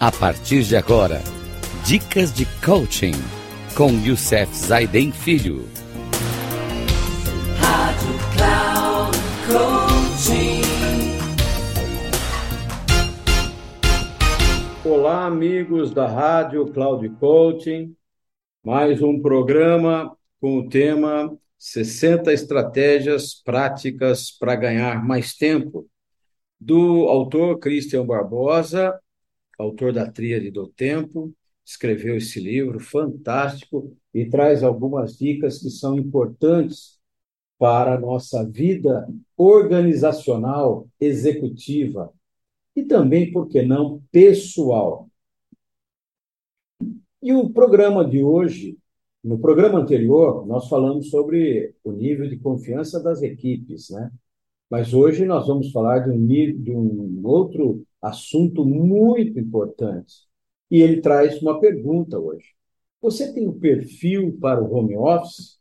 A 0.00 0.12
partir 0.12 0.62
de 0.62 0.76
agora, 0.76 1.20
dicas 1.84 2.32
de 2.32 2.46
coaching 2.64 3.14
com 3.76 3.90
Youssef 4.06 4.54
Zaiden 4.54 5.10
Filho. 5.10 5.64
Rádio 7.58 8.14
Cloud 8.36 9.18
Coaching. 9.48 10.62
Olá, 14.88 15.26
amigos 15.26 15.92
da 15.92 16.06
Rádio 16.06 16.66
Cloud 16.66 17.08
Coaching. 17.18 17.92
Mais 18.64 19.02
um 19.02 19.20
programa 19.20 20.16
com 20.40 20.58
o 20.58 20.68
tema 20.68 21.36
60 21.58 22.32
estratégias 22.32 23.34
práticas 23.34 24.30
para 24.30 24.54
ganhar 24.54 25.04
mais 25.04 25.34
tempo, 25.34 25.88
do 26.60 27.08
autor 27.08 27.58
Christian 27.58 28.06
Barbosa 28.06 28.96
autor 29.58 29.92
da 29.92 30.10
Tríade 30.10 30.50
do 30.50 30.68
Tempo, 30.68 31.34
escreveu 31.64 32.16
esse 32.16 32.40
livro 32.40 32.80
fantástico 32.80 33.94
e 34.14 34.24
traz 34.24 34.62
algumas 34.62 35.18
dicas 35.18 35.58
que 35.58 35.68
são 35.68 35.98
importantes 35.98 36.98
para 37.58 37.94
a 37.94 38.00
nossa 38.00 38.48
vida 38.48 39.06
organizacional, 39.36 40.88
executiva 41.00 42.12
e 42.74 42.84
também, 42.84 43.32
por 43.32 43.48
que 43.48 43.60
não, 43.62 44.00
pessoal. 44.12 45.10
E 47.20 47.32
o 47.32 47.50
programa 47.50 48.08
de 48.08 48.22
hoje, 48.22 48.78
no 49.22 49.38
programa 49.38 49.80
anterior, 49.80 50.46
nós 50.46 50.68
falamos 50.68 51.10
sobre 51.10 51.74
o 51.82 51.90
nível 51.90 52.28
de 52.28 52.38
confiança 52.38 53.02
das 53.02 53.20
equipes, 53.20 53.90
né? 53.90 54.10
Mas 54.70 54.94
hoje 54.94 55.24
nós 55.24 55.48
vamos 55.48 55.72
falar 55.72 56.00
de 56.00 56.10
um, 56.10 56.26
de 56.62 56.70
um 56.70 57.20
outro 57.24 57.84
assunto 58.00 58.64
muito 58.64 59.38
importante. 59.38 60.26
E 60.70 60.82
ele 60.82 61.00
traz 61.00 61.40
uma 61.42 61.60
pergunta 61.60 62.18
hoje. 62.18 62.54
Você 63.00 63.32
tem 63.32 63.46
o 63.46 63.50
um 63.52 63.58
perfil 63.58 64.36
para 64.40 64.62
o 64.62 64.72
home 64.74 64.96
office? 64.96 65.58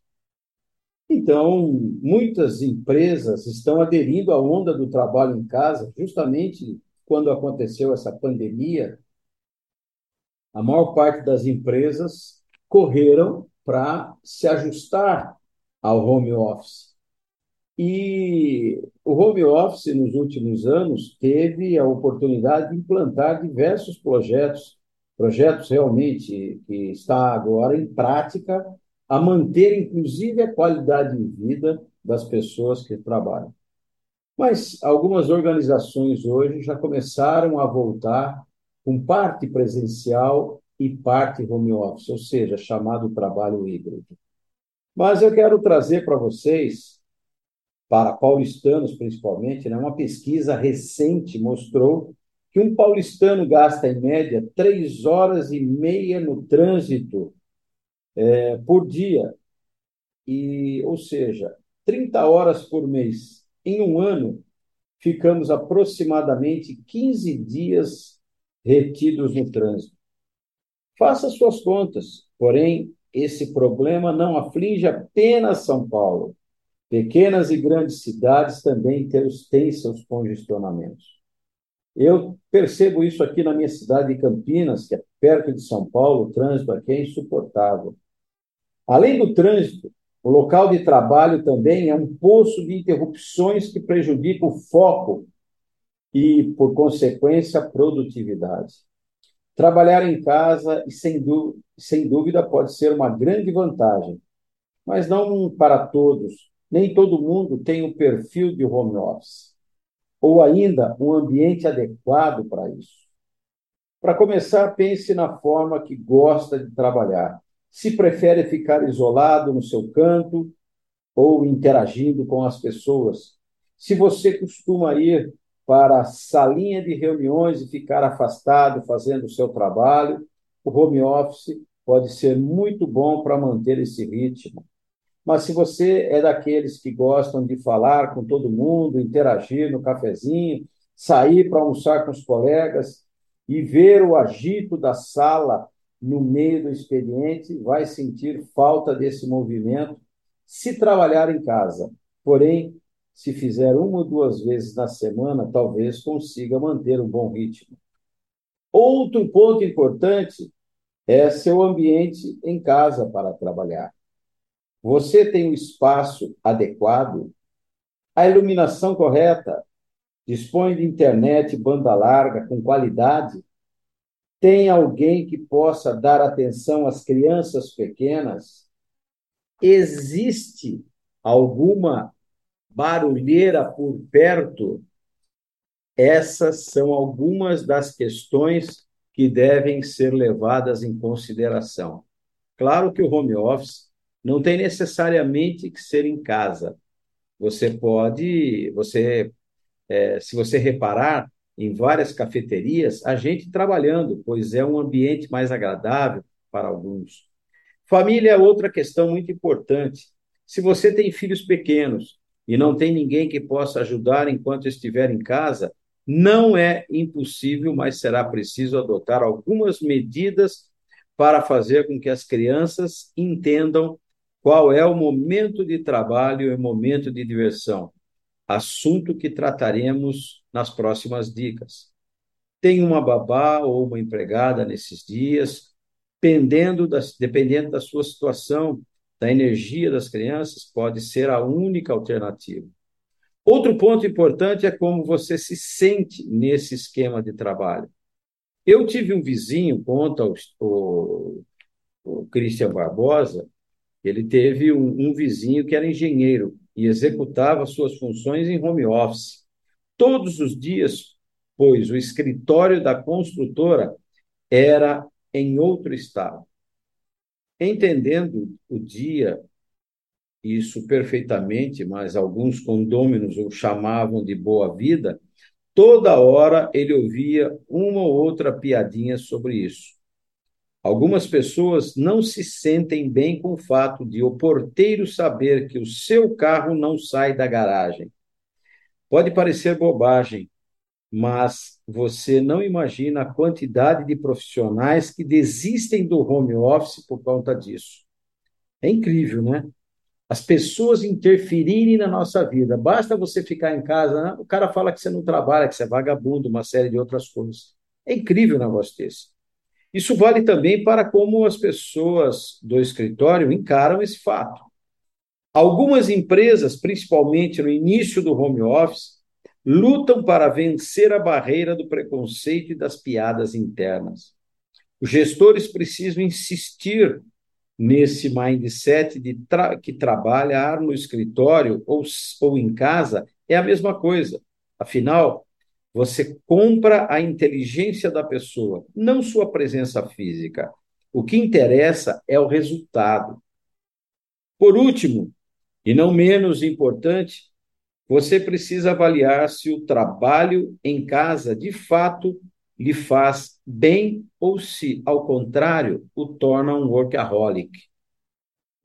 Então, 1.09 1.71
muitas 2.01 2.61
empresas 2.61 3.47
estão 3.47 3.81
aderindo 3.81 4.31
à 4.31 4.41
onda 4.41 4.77
do 4.77 4.89
trabalho 4.89 5.37
em 5.37 5.47
casa, 5.47 5.93
justamente 5.97 6.81
quando 7.05 7.31
aconteceu 7.31 7.93
essa 7.93 8.11
pandemia. 8.11 8.99
A 10.53 10.61
maior 10.61 10.93
parte 10.93 11.23
das 11.25 11.45
empresas 11.45 12.43
correram 12.67 13.47
para 13.63 14.15
se 14.23 14.47
ajustar 14.47 15.37
ao 15.81 16.05
home 16.05 16.33
office. 16.33 16.86
E 17.77 18.81
o 19.05 19.13
home 19.13 19.43
office, 19.43 19.93
nos 19.93 20.15
últimos 20.15 20.65
anos, 20.65 21.15
teve 21.19 21.77
a 21.77 21.85
oportunidade 21.85 22.71
de 22.71 22.77
implantar 22.77 23.41
diversos 23.41 23.97
projetos, 23.97 24.77
projetos 25.15 25.69
realmente 25.69 26.61
que 26.65 26.91
está 26.91 27.33
agora 27.33 27.77
em 27.77 27.85
prática 27.85 28.65
a 29.07 29.21
manter, 29.21 29.77
inclusive, 29.77 30.41
a 30.41 30.53
qualidade 30.53 31.15
de 31.15 31.23
vida 31.23 31.81
das 32.03 32.23
pessoas 32.23 32.85
que 32.85 32.97
trabalham. 32.97 33.53
Mas 34.37 34.81
algumas 34.83 35.29
organizações 35.29 36.25
hoje 36.25 36.61
já 36.61 36.75
começaram 36.75 37.59
a 37.59 37.65
voltar 37.65 38.43
com 38.83 39.03
parte 39.03 39.47
presencial 39.47 40.61
e 40.79 40.89
parte 40.95 41.45
home 41.49 41.73
office, 41.73 42.09
ou 42.09 42.17
seja, 42.17 42.57
chamado 42.57 43.09
trabalho 43.09 43.67
híbrido. 43.67 44.05
Mas 44.95 45.21
eu 45.21 45.33
quero 45.33 45.59
trazer 45.59 46.05
para 46.05 46.17
vocês 46.17 46.99
para 47.89 48.13
paulistanos 48.13 48.95
principalmente, 48.95 49.69
né, 49.69 49.77
uma 49.77 49.95
pesquisa 49.95 50.55
recente 50.55 51.39
mostrou 51.39 52.13
que 52.51 52.59
um 52.59 52.75
paulistano 52.75 53.47
gasta, 53.47 53.87
em 53.87 53.99
média, 53.99 54.45
três 54.55 55.05
horas 55.05 55.51
e 55.51 55.59
meia 55.59 56.19
no 56.19 56.43
trânsito 56.43 57.33
é, 58.15 58.57
por 58.57 58.87
dia. 58.87 59.33
E, 60.25 60.83
ou 60.85 60.97
seja, 60.97 61.55
30 61.85 62.25
horas 62.25 62.63
por 62.63 62.87
mês. 62.87 63.45
Em 63.63 63.81
um 63.81 63.99
ano, 63.99 64.43
ficamos 64.99 65.49
aproximadamente 65.49 66.75
15 66.87 67.37
dias 67.37 68.19
retidos 68.65 69.35
no 69.35 69.49
trânsito. 69.49 69.95
Faça 70.97 71.29
suas 71.29 71.61
contas, 71.61 72.27
porém, 72.37 72.93
esse 73.13 73.53
problema 73.53 74.11
não 74.11 74.37
aflige 74.37 74.87
apenas 74.87 75.59
São 75.59 75.87
Paulo. 75.87 76.35
Pequenas 76.89 77.51
e 77.51 77.57
grandes 77.57 78.01
cidades 78.01 78.61
também 78.61 79.09
têm 79.09 79.71
seus 79.71 80.05
congestionamentos. 80.05 81.17
Eu 81.95 82.37
percebo 82.51 83.03
isso 83.03 83.23
aqui 83.23 83.43
na 83.43 83.53
minha 83.53 83.67
cidade 83.67 84.13
de 84.13 84.21
Campinas, 84.21 84.87
que 84.87 84.95
é 84.95 85.03
perto 85.19 85.51
de 85.51 85.61
São 85.61 85.85
Paulo, 85.89 86.25
o 86.25 86.31
trânsito 86.31 86.71
aqui 86.71 86.91
é 86.91 87.03
insuportável. 87.03 87.95
Além 88.87 89.17
do 89.17 89.33
trânsito, 89.33 89.91
o 90.23 90.29
local 90.29 90.69
de 90.69 90.83
trabalho 90.83 91.43
também 91.43 91.89
é 91.89 91.95
um 91.95 92.15
poço 92.15 92.65
de 92.65 92.77
interrupções 92.77 93.71
que 93.71 93.79
prejudica 93.79 94.45
o 94.45 94.59
foco 94.59 95.27
e, 96.13 96.53
por 96.57 96.73
consequência, 96.73 97.59
a 97.59 97.69
produtividade. 97.69 98.75
Trabalhar 99.55 100.07
em 100.07 100.21
casa, 100.21 100.83
sem, 100.89 101.23
sem 101.77 102.07
dúvida, 102.07 102.43
pode 102.43 102.75
ser 102.75 102.93
uma 102.93 103.09
grande 103.09 103.51
vantagem, 103.51 104.21
mas 104.85 105.09
não 105.09 105.49
para 105.49 105.87
todos, 105.87 106.51
nem 106.69 106.93
todo 106.93 107.21
mundo 107.21 107.57
tem 107.57 107.83
o 107.83 107.95
perfil 107.95 108.55
de 108.55 108.65
home 108.65 108.95
office, 108.97 109.55
ou 110.19 110.41
ainda 110.41 110.95
um 110.99 111.13
ambiente 111.13 111.67
adequado 111.67 112.45
para 112.45 112.69
isso. 112.69 113.07
Para 114.01 114.13
começar, 114.13 114.75
pense 114.75 115.13
na 115.13 115.37
forma 115.39 115.81
que 115.81 115.95
gosta 115.95 116.59
de 116.59 116.73
trabalhar. 116.73 117.39
Se 117.69 117.95
prefere 117.95 118.43
ficar 118.45 118.87
isolado 118.87 119.53
no 119.53 119.61
seu 119.61 119.89
canto 119.91 120.51
ou 121.15 121.45
interagindo 121.45 122.25
com 122.25 122.43
as 122.43 122.59
pessoas. 122.61 123.37
Se 123.77 123.95
você 123.95 124.37
costuma 124.37 124.95
ir 124.95 125.33
para 125.65 126.01
a 126.01 126.05
salinha 126.05 126.83
de 126.83 126.93
reuniões 126.95 127.61
e 127.61 127.67
ficar 127.67 128.03
afastado 128.03 128.85
fazendo 128.85 129.25
o 129.25 129.29
seu 129.29 129.49
trabalho, 129.49 130.25
o 130.63 130.69
home 130.69 131.01
office 131.01 131.59
pode 131.85 132.13
ser 132.13 132.37
muito 132.37 132.85
bom 132.85 133.23
para 133.23 133.37
manter 133.37 133.79
esse 133.79 134.05
ritmo. 134.05 134.63
Mas 135.27 135.43
se 135.43 135.51
você 135.51 136.03
é 136.03 136.21
daqueles 136.21 136.81
que 136.81 136.89
gostam 136.89 137.45
de 137.45 137.57
falar 137.57 138.15
com 138.15 138.23
todo 138.23 138.49
mundo, 138.49 138.97
interagir 138.97 139.69
no 139.69 139.81
cafezinho, 139.81 140.65
sair 140.95 141.49
para 141.49 141.59
almoçar 141.59 142.05
com 142.05 142.11
os 142.11 142.23
colegas 142.23 143.05
e 143.45 143.61
ver 143.61 144.03
o 144.03 144.15
agito 144.15 144.77
da 144.77 144.93
sala 144.93 145.67
no 146.01 146.21
meio 146.21 146.63
do 146.63 146.69
expediente, 146.69 147.57
vai 147.57 147.85
sentir 147.85 148.41
falta 148.55 148.95
desse 148.95 149.27
movimento 149.27 149.99
se 150.45 150.79
trabalhar 150.79 151.29
em 151.29 151.43
casa. 151.43 151.91
Porém, 152.23 152.73
se 153.13 153.33
fizer 153.33 153.75
uma 153.75 153.97
ou 153.97 154.05
duas 154.05 154.41
vezes 154.45 154.75
na 154.75 154.87
semana, 154.87 155.45
talvez 155.51 156.03
consiga 156.03 156.57
manter 156.57 157.01
um 157.01 157.07
bom 157.07 157.33
ritmo. 157.33 157.77
Outro 158.71 159.27
ponto 159.27 159.61
importante 159.61 160.49
é 161.05 161.29
seu 161.29 161.61
ambiente 161.61 162.39
em 162.45 162.61
casa 162.61 163.05
para 163.07 163.33
trabalhar. 163.33 163.96
Você 164.87 165.29
tem 165.29 165.49
o 165.49 165.53
espaço 165.53 166.33
adequado, 166.41 167.29
a 168.15 168.25
iluminação 168.25 168.95
correta, 168.95 169.61
dispõe 170.25 170.77
de 170.77 170.85
internet 170.85 171.57
banda 171.57 171.93
larga 171.93 172.47
com 172.47 172.61
qualidade, 172.61 173.43
tem 174.39 174.69
alguém 174.69 175.27
que 175.27 175.37
possa 175.37 175.93
dar 175.93 176.21
atenção 176.21 176.87
às 176.87 177.03
crianças 177.03 177.75
pequenas? 177.75 178.65
Existe 179.61 180.81
alguma 181.21 182.15
barulheira 182.69 183.69
por 183.69 183.99
perto? 184.09 184.81
Essas 185.97 186.63
são 186.63 186.93
algumas 186.93 187.65
das 187.65 187.93
questões 187.93 188.87
que 189.11 189.27
devem 189.27 189.83
ser 189.83 190.13
levadas 190.13 190.81
em 190.81 190.97
consideração. 190.97 192.05
Claro 192.55 192.93
que 192.93 193.01
o 193.01 193.13
home 193.13 193.35
office 193.35 193.86
não 194.27 194.41
tem 194.41 194.57
necessariamente 194.57 195.71
que 195.71 195.81
ser 195.81 196.05
em 196.05 196.21
casa. 196.21 196.77
Você 197.39 197.71
pode, 197.71 198.69
você, 198.71 199.31
é, 199.87 200.19
se 200.19 200.35
você 200.35 200.57
reparar, 200.57 201.31
em 201.57 201.73
várias 201.73 202.11
cafeterias, 202.11 203.05
a 203.05 203.15
gente 203.15 203.49
trabalhando, 203.49 204.21
pois 204.25 204.53
é 204.53 204.65
um 204.65 204.77
ambiente 204.77 205.31
mais 205.31 205.49
agradável 205.49 206.25
para 206.51 206.67
alguns. 206.67 207.29
Família 207.85 208.31
é 208.31 208.37
outra 208.37 208.69
questão 208.69 209.11
muito 209.11 209.31
importante. 209.31 210.07
Se 210.45 210.59
você 210.59 210.93
tem 210.93 211.09
filhos 211.09 211.43
pequenos 211.43 212.19
e 212.45 212.57
não 212.57 212.75
tem 212.75 212.93
ninguém 212.93 213.29
que 213.29 213.39
possa 213.39 213.79
ajudar 213.79 214.27
enquanto 214.27 214.67
estiver 214.67 215.09
em 215.09 215.19
casa, 215.19 215.71
não 216.05 216.57
é 216.57 216.85
impossível, 216.91 217.73
mas 217.73 218.01
será 218.01 218.25
preciso 218.25 218.77
adotar 218.77 219.23
algumas 219.23 219.79
medidas 219.79 220.69
para 221.15 221.41
fazer 221.41 221.87
com 221.87 221.97
que 221.97 222.09
as 222.09 222.25
crianças 222.25 223.13
entendam 223.15 223.97
qual 224.47 224.71
é 224.71 224.85
o 224.85 224.95
momento 224.95 225.65
de 225.65 225.79
trabalho 225.79 226.43
e 226.43 226.55
o 226.55 226.57
momento 226.57 227.11
de 227.11 227.25
diversão? 227.25 227.91
Assunto 228.47 229.13
que 229.13 229.29
trataremos 229.29 230.41
nas 230.53 230.69
próximas 230.69 231.33
dicas. 231.33 231.91
tem 232.61 232.81
uma 232.81 233.01
babá 233.01 233.59
ou 233.59 233.85
uma 233.85 233.99
empregada 233.99 234.63
nesses 234.63 235.05
dias, 235.05 235.75
dependendo 236.21 236.87
da, 236.87 237.01
dependendo 237.19 237.71
da 237.71 237.81
sua 237.81 238.05
situação, 238.05 238.81
da 239.19 239.29
energia 239.29 239.91
das 239.91 240.07
crianças, 240.07 240.63
pode 240.73 241.01
ser 241.01 241.29
a 241.29 241.43
única 241.43 241.91
alternativa. 241.91 242.65
Outro 243.43 243.77
ponto 243.77 244.07
importante 244.07 244.65
é 244.65 244.71
como 244.71 245.03
você 245.03 245.37
se 245.37 245.57
sente 245.57 246.25
nesse 246.25 246.73
esquema 246.73 247.21
de 247.21 247.33
trabalho. 247.33 247.91
Eu 248.65 248.87
tive 248.87 249.13
um 249.13 249.21
vizinho, 249.21 249.83
conta 249.83 250.23
o, 250.25 250.35
o, 250.57 251.43
o 252.05 252.27
Christian 252.27 252.71
Barbosa, 252.71 253.45
ele 254.07 254.23
teve 254.23 254.71
um, 254.71 255.09
um 255.09 255.13
vizinho 255.13 255.65
que 255.65 255.75
era 255.75 255.87
engenheiro 255.87 256.57
e 256.75 256.85
executava 256.85 257.65
suas 257.65 257.97
funções 257.97 258.47
em 258.47 258.63
home 258.63 258.85
office. 258.85 259.45
Todos 259.97 260.39
os 260.39 260.57
dias, 260.57 261.15
pois 261.55 261.89
o 261.89 261.97
escritório 261.97 262.83
da 262.83 262.95
construtora 262.95 263.93
era 264.49 265.05
em 265.33 265.59
outro 265.59 265.93
estado. 265.93 266.45
Entendendo 267.59 268.55
o 268.69 268.77
dia, 268.79 269.41
isso 270.43 270.85
perfeitamente, 270.87 271.83
mas 271.83 272.15
alguns 272.15 272.59
condôminos 272.59 273.37
o 273.37 273.49
chamavam 273.49 274.23
de 274.23 274.35
boa 274.35 274.75
vida, 274.75 275.19
toda 275.73 276.19
hora 276.19 276.69
ele 276.73 276.93
ouvia 276.93 277.51
uma 277.67 278.01
ou 278.01 278.13
outra 278.13 278.53
piadinha 278.53 279.17
sobre 279.17 279.55
isso. 279.55 279.96
Algumas 280.87 281.27
pessoas 281.27 281.97
não 281.97 282.21
se 282.21 282.45
sentem 282.45 283.09
bem 283.09 283.41
com 283.41 283.55
o 283.55 283.57
fato 283.57 284.05
de 284.05 284.23
o 284.23 284.31
porteiro 284.31 285.05
saber 285.05 285.67
que 285.67 285.77
o 285.77 285.85
seu 285.85 286.33
carro 286.33 286.73
não 286.73 286.97
sai 286.97 287.35
da 287.35 287.45
garagem. 287.45 288.09
Pode 289.09 289.31
parecer 289.31 289.77
bobagem, 289.77 290.49
mas 291.11 291.81
você 291.85 292.39
não 292.39 292.63
imagina 292.63 293.21
a 293.23 293.33
quantidade 293.33 294.05
de 294.05 294.15
profissionais 294.15 295.11
que 295.11 295.25
desistem 295.25 296.07
do 296.07 296.19
home 296.19 296.55
office 296.55 297.05
por 297.05 297.21
conta 297.21 297.53
disso. 297.53 298.05
É 298.81 298.89
incrível, 298.89 299.41
né? 299.41 299.67
As 300.29 300.41
pessoas 300.41 301.03
interferirem 301.03 301.97
na 301.97 302.07
nossa 302.07 302.49
vida. 302.49 302.77
Basta 302.77 303.17
você 303.17 303.43
ficar 303.43 303.75
em 303.75 303.83
casa, 303.83 304.23
né? 304.23 304.35
o 304.39 304.45
cara 304.45 304.71
fala 304.71 304.93
que 304.93 305.01
você 305.01 305.09
não 305.09 305.21
trabalha, 305.21 305.67
que 305.67 305.75
você 305.75 305.83
é 305.83 305.87
vagabundo, 305.87 306.47
uma 306.47 306.63
série 306.63 306.89
de 306.89 306.97
outras 306.97 307.27
coisas. 307.27 307.75
É 308.05 308.13
incrível 308.13 308.55
um 308.55 308.59
negócio 308.59 308.97
desse. 308.97 309.36
Isso 309.93 310.15
vale 310.15 310.43
também 310.43 310.83
para 310.83 311.05
como 311.05 311.45
as 311.45 311.57
pessoas 311.57 312.59
do 312.61 312.79
escritório 312.79 313.51
encaram 313.51 314.01
esse 314.01 314.19
fato. 314.19 314.61
Algumas 315.53 316.09
empresas, 316.09 316.75
principalmente 316.75 317.63
no 317.63 317.69
início 317.69 318.21
do 318.21 318.33
home 318.33 318.61
office, 318.61 319.17
lutam 319.65 320.23
para 320.23 320.49
vencer 320.49 321.11
a 321.11 321.19
barreira 321.19 321.75
do 321.75 321.87
preconceito 321.87 322.73
e 322.73 322.75
das 322.75 322.95
piadas 322.95 323.55
internas. 323.55 324.33
Os 325.01 325.09
gestores 325.09 325.67
precisam 325.67 326.23
insistir 326.23 327.21
nesse 327.77 328.29
mindset 328.29 329.19
de 329.19 329.35
tra 329.47 329.77
que 329.77 329.93
trabalhar 329.93 330.81
no 330.81 330.93
escritório 330.93 331.81
ou, 331.85 332.03
ou 332.41 332.57
em 332.57 332.73
casa 332.73 333.25
é 333.47 333.55
a 333.55 333.63
mesma 333.63 333.99
coisa. 333.99 334.41
Afinal, 334.77 335.46
você 335.97 336.39
compra 336.45 337.07
a 337.11 337.19
inteligência 337.19 338.11
da 338.11 338.23
pessoa, 338.23 338.85
não 338.95 339.23
sua 339.23 339.51
presença 339.51 340.07
física. 340.07 340.71
O 341.11 341.23
que 341.23 341.35
interessa 341.35 342.21
é 342.27 342.39
o 342.39 342.45
resultado. 342.45 343.41
Por 344.59 344.77
último, 344.77 345.33
e 345.83 345.95
não 345.95 346.13
menos 346.13 346.61
importante, 346.61 347.45
você 348.07 348.39
precisa 348.39 348.91
avaliar 348.91 349.49
se 349.49 349.73
o 349.73 349.87
trabalho 349.87 350.77
em 350.83 351.03
casa 351.03 351.55
de 351.55 351.71
fato 351.71 352.39
lhe 352.77 352.93
faz 352.93 353.59
bem 353.65 354.23
ou 354.39 354.59
se, 354.59 355.01
ao 355.03 355.25
contrário, 355.25 356.07
o 356.15 356.27
torna 356.27 356.75
um 356.75 356.89
workaholic. 356.89 357.71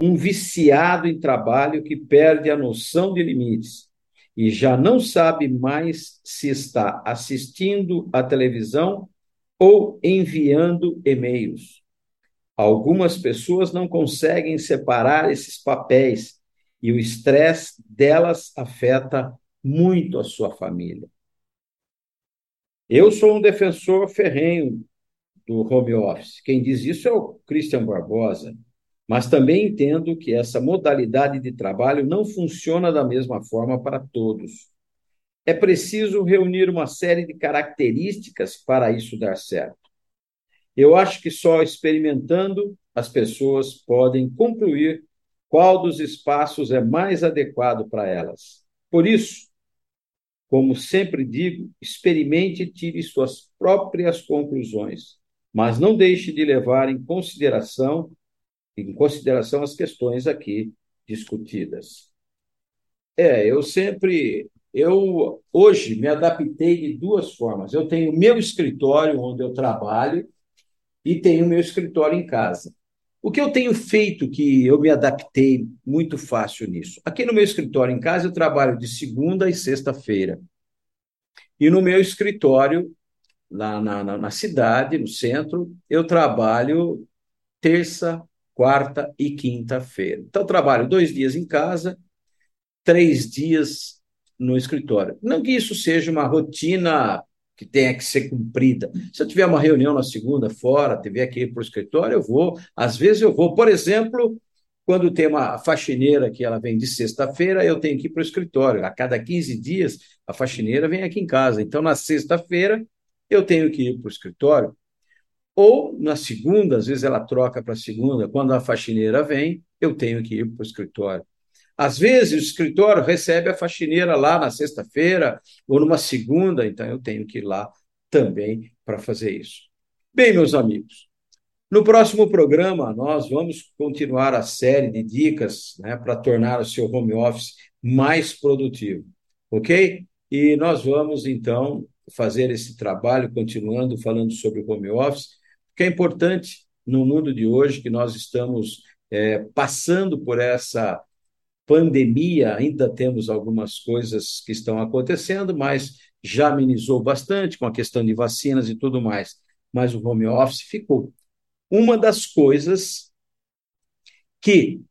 Um 0.01 0.17
viciado 0.17 1.07
em 1.07 1.21
trabalho 1.21 1.83
que 1.83 1.95
perde 1.95 2.51
a 2.51 2.57
noção 2.57 3.13
de 3.13 3.23
limites 3.23 3.92
e 4.37 4.51
já 4.51 4.77
não 4.77 4.99
sabe 4.99 5.49
mais 5.49 6.21
se 6.25 6.49
está 6.49 7.03
assistindo 7.05 8.09
à 8.13 8.23
televisão 8.23 9.09
ou 9.59 9.99
enviando 10.03 11.01
e-mails. 11.05 11.83
Algumas 12.57 13.19
pessoas 13.19 13.73
não 13.73 13.87
conseguem 13.89 14.59
separar 14.59 15.31
esses 15.31 15.63
papéis 15.63 16.41
e 16.83 16.93
o 16.93 16.99
estresse 16.99 17.83
delas 17.89 18.53
afeta 18.57 19.33
muito 19.63 20.19
a 20.19 20.25
sua 20.25 20.51
família. 20.51 21.09
Eu 22.89 23.11
sou 23.11 23.37
um 23.37 23.41
defensor 23.41 24.09
ferrenho 24.09 24.85
do 25.47 25.61
home 25.73 25.95
office. 25.95 26.41
Quem 26.43 26.63
diz 26.63 26.85
isso 26.85 27.09
é 27.09 27.13
o 27.13 27.41
Christian 27.47 27.87
Barbosa, 27.87 28.55
mas 29.13 29.29
também 29.29 29.67
entendo 29.67 30.17
que 30.17 30.33
essa 30.33 30.59
modalidade 30.59 31.39
de 31.39 31.53
trabalho 31.53 32.07
não 32.07 32.25
funciona 32.25 32.91
da 32.91 33.05
mesma 33.05 33.45
forma 33.45 33.79
para 33.79 34.01
todos. 34.01 34.71
É 35.45 35.53
preciso 35.53 36.23
reunir 36.23 36.71
uma 36.71 36.87
série 36.87 37.27
de 37.27 37.35
características 37.35 38.57
para 38.57 38.91
isso 38.91 39.19
dar 39.19 39.37
certo. 39.37 39.77
Eu 40.75 40.97
acho 40.97 41.21
que 41.21 41.31
só 41.31 41.63
experimentando 41.63 42.75
as 42.95 43.07
pessoas 43.07 43.75
podem 43.75 44.31
concluir 44.31 45.05
qual 45.47 45.83
dos 45.83 46.01
espaços 46.01 46.71
é 46.71 46.83
mais 46.83 47.23
adequado 47.23 47.87
para 47.91 48.09
elas. 48.09 48.65
Por 48.91 49.07
isso, 49.07 49.47
como 50.49 50.75
sempre 50.75 51.23
digo, 51.23 51.71
experimente 51.83 52.63
e 52.63 52.73
tire 52.73 53.03
suas 53.03 53.51
próprias 53.59 54.23
conclusões, 54.23 55.19
mas 55.53 55.79
não 55.79 55.95
deixe 55.95 56.33
de 56.33 56.47
levar 56.47 56.89
em 56.89 57.05
consideração 57.05 58.11
em 58.77 58.93
consideração 58.95 59.63
as 59.63 59.75
questões 59.75 60.27
aqui 60.27 60.73
discutidas. 61.07 62.11
É, 63.17 63.47
eu 63.47 63.63
sempre, 63.63 64.51
eu 64.73 65.43
hoje 65.53 65.97
me 65.97 66.09
adaptei 66.09 66.81
de 66.81 66.99
duas 66.99 67.35
formas. 67.35 67.73
Eu 67.73 67.87
tenho 67.87 68.13
meu 68.13 68.39
escritório 68.39 69.21
onde 69.21 69.43
eu 69.43 69.53
trabalho 69.53 70.27
e 71.05 71.21
tenho 71.21 71.47
meu 71.47 71.61
escritório 71.61 72.19
em 72.19 72.27
casa. 72.27 72.75
O 73.21 73.31
que 73.31 73.41
eu 73.41 73.53
tenho 73.53 73.73
feito 73.75 74.29
que 74.29 74.67
eu 74.67 74.81
me 74.81 74.91
adaptei 74.91 75.69
muito 75.87 76.19
fácil 76.19 76.69
nisso? 76.69 77.01
Aqui 77.05 77.25
no 77.25 77.33
meu 77.33 77.45
escritório 77.45 77.95
em 77.95 78.01
casa 78.01 78.27
eu 78.27 78.33
trabalho 78.33 78.77
de 78.77 78.89
segunda 78.89 79.49
e 79.49 79.55
sexta-feira. 79.55 80.41
E 81.61 81.71
no 81.71 81.81
meu 81.81 82.01
escritório, 82.01 82.93
lá 83.51 83.81
na, 83.81 84.03
na, 84.03 84.19
na 84.19 84.31
cidade, 84.31 84.99
no 84.99 85.07
centro, 85.07 85.73
eu 85.89 86.05
trabalho 86.05 87.07
terça, 87.61 88.21
quarta 88.55 89.13
e 89.19 89.31
quinta-feira. 89.33 90.23
Então, 90.23 90.47
trabalho 90.47 90.89
dois 90.89 91.13
dias 91.13 91.35
em 91.35 91.47
casa, 91.47 91.99
três 92.85 93.31
dias 93.31 94.01
no 94.39 94.57
escritório. 94.57 95.19
Não 95.23 95.43
que 95.43 95.53
isso 95.53 95.75
seja 95.75 96.11
uma 96.11 96.27
rotina 96.27 97.23
que 97.57 97.65
tenha 97.67 97.95
que 97.95 98.05
ser 98.05 98.29
cumprida. 98.29 98.91
Se 99.13 99.23
eu 99.23 99.29
tiver 99.29 99.47
uma 99.47 99.61
reunião 99.61 99.95
na 99.95 100.03
segunda 100.03 100.51
fora, 100.51 101.01
tiver 101.01 101.27
que 101.29 101.41
ir 101.41 101.53
para 101.53 101.61
o 101.61 101.63
escritório, 101.65 102.15
eu 102.15 102.23
vou. 102.23 102.59
Às 102.75 102.97
vezes 102.97 103.23
eu 103.23 103.33
vou. 103.33 103.55
Por 103.55 103.69
exemplo, 103.69 104.37
quando 104.85 105.13
tem 105.13 105.27
uma 105.27 105.59
faxineira 105.59 106.31
que 106.31 106.45
ela 106.45 106.59
vem 106.59 106.77
de 106.77 106.87
sexta-feira, 106.87 107.65
eu 107.65 107.79
tenho 107.79 107.99
que 107.99 108.09
ir 108.09 108.11
para 108.11 108.21
o 108.21 108.25
escritório. 108.25 108.85
A 108.85 108.91
cada 108.91 109.23
15 109.23 109.59
dias, 109.61 109.99
a 110.27 110.33
faxineira 110.33 110.89
vem 110.89 111.03
aqui 111.03 111.21
em 111.21 111.27
casa. 111.27 111.63
Então, 111.63 111.81
na 111.83 111.95
sexta-feira, 111.95 112.85
eu 113.31 113.45
tenho 113.45 113.71
que 113.71 113.91
ir 113.91 113.99
para 113.99 114.09
o 114.09 114.13
escritório. 114.13 114.77
Ou 115.55 115.97
na 115.99 116.17
segunda, 116.17 116.79
às 116.79 116.87
vezes 116.87 117.05
ela 117.05 117.21
troca 117.21 117.63
para 117.63 117.77
segunda, 117.77 118.29
quando 118.29 118.53
a 118.53 118.61
faxineira 118.61 119.23
vem, 119.23 119.63
eu 119.81 119.95
tenho 119.95 120.23
que 120.23 120.37
ir 120.37 120.47
para 120.47 120.63
o 120.63 120.67
escritório. 120.67 121.25
Às 121.77 121.99
vezes 121.99 122.33
o 122.33 122.45
escritório 122.45 123.03
recebe 123.03 123.51
a 123.51 123.55
faxineira 123.55 124.17
lá 124.17 124.39
na 124.39 124.51
sexta-feira 124.51 125.41
ou 125.67 125.81
numa 125.81 125.99
segunda, 125.99 126.67
então 126.67 126.87
eu 126.87 126.99
tenho 126.99 127.27
que 127.27 127.39
ir 127.39 127.43
lá 127.45 127.71
também 128.11 128.73
para 128.85 128.99
fazer 128.99 129.31
isso. 129.33 129.63
Bem, 130.15 130.33
meus 130.33 130.55
amigos, 130.55 131.09
no 131.71 131.83
próximo 131.83 132.31
programa 132.31 132.95
nós 132.95 133.31
vamos 133.31 133.73
continuar 133.79 134.35
a 134.35 134.43
série 134.43 134.91
de 134.91 135.03
dicas 135.03 135.75
né, 135.81 135.97
para 135.97 136.17
tornar 136.17 136.61
o 136.61 136.65
seu 136.65 136.85
home 136.93 137.15
office 137.15 137.55
mais 137.83 138.39
produtivo, 138.39 139.05
ok? 139.51 140.07
E 140.31 140.57
nós 140.57 140.85
vamos 140.85 141.27
então 141.27 141.87
fazer 142.15 142.51
esse 142.51 142.77
trabalho, 142.77 143.33
continuando 143.33 143.97
falando 143.99 144.33
sobre 144.33 144.65
home 144.67 144.91
office, 144.91 145.42
que 145.77 145.83
é 145.83 145.87
importante 145.87 146.67
no 146.87 147.05
mundo 147.07 147.33
de 147.35 147.47
hoje, 147.47 147.81
que 147.81 147.91
nós 147.91 148.15
estamos 148.15 148.83
é, 149.11 149.41
passando 149.55 150.19
por 150.19 150.39
essa 150.39 151.01
pandemia, 151.67 152.57
ainda 152.57 152.89
temos 152.93 153.29
algumas 153.29 153.79
coisas 153.79 154.43
que 154.45 154.53
estão 154.53 154.81
acontecendo, 154.81 155.57
mas 155.57 155.99
já 156.23 156.49
amenizou 156.49 157.03
bastante 157.03 157.59
com 157.59 157.67
a 157.67 157.73
questão 157.73 158.05
de 158.05 158.15
vacinas 158.15 158.69
e 158.69 158.75
tudo 158.75 159.01
mais. 159.01 159.37
Mas 159.73 159.95
o 159.95 160.07
home 160.07 160.27
office 160.27 160.61
ficou. 160.63 161.13
Uma 161.71 161.97
das 161.97 162.27
coisas 162.27 163.13
que 164.41 164.83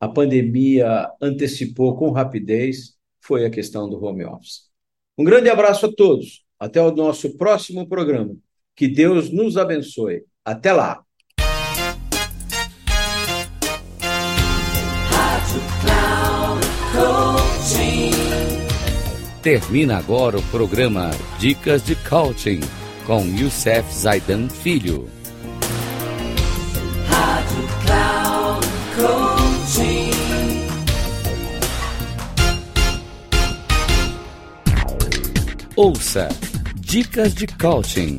a 0.00 0.08
pandemia 0.08 1.10
antecipou 1.20 1.96
com 1.96 2.10
rapidez 2.10 2.96
foi 3.20 3.44
a 3.44 3.50
questão 3.50 3.88
do 3.88 4.02
home 4.02 4.24
office. 4.24 4.68
Um 5.18 5.24
grande 5.24 5.48
abraço 5.48 5.86
a 5.86 5.92
todos 5.92 6.44
Até 6.58 6.80
o 6.80 6.94
nosso 6.94 7.36
próximo 7.36 7.86
programa. 7.88 8.36
Que 8.76 8.86
Deus 8.86 9.32
nos 9.32 9.56
abençoe. 9.56 10.24
Até 10.44 10.70
lá. 10.70 11.02
Termina 19.42 19.96
agora 19.96 20.38
o 20.38 20.42
programa 20.50 21.10
Dicas 21.38 21.82
de 21.86 21.94
Coaching 21.94 22.60
com 23.06 23.24
Youssef 23.24 23.90
Zaidan 23.94 24.48
Filho. 24.48 25.08
Rádio 27.08 27.68
Cloud 27.86 28.66
Coaching. 28.96 30.10
Ouça 35.76 36.28
Dicas 36.74 37.34
de 37.34 37.46
Coaching 37.46 38.18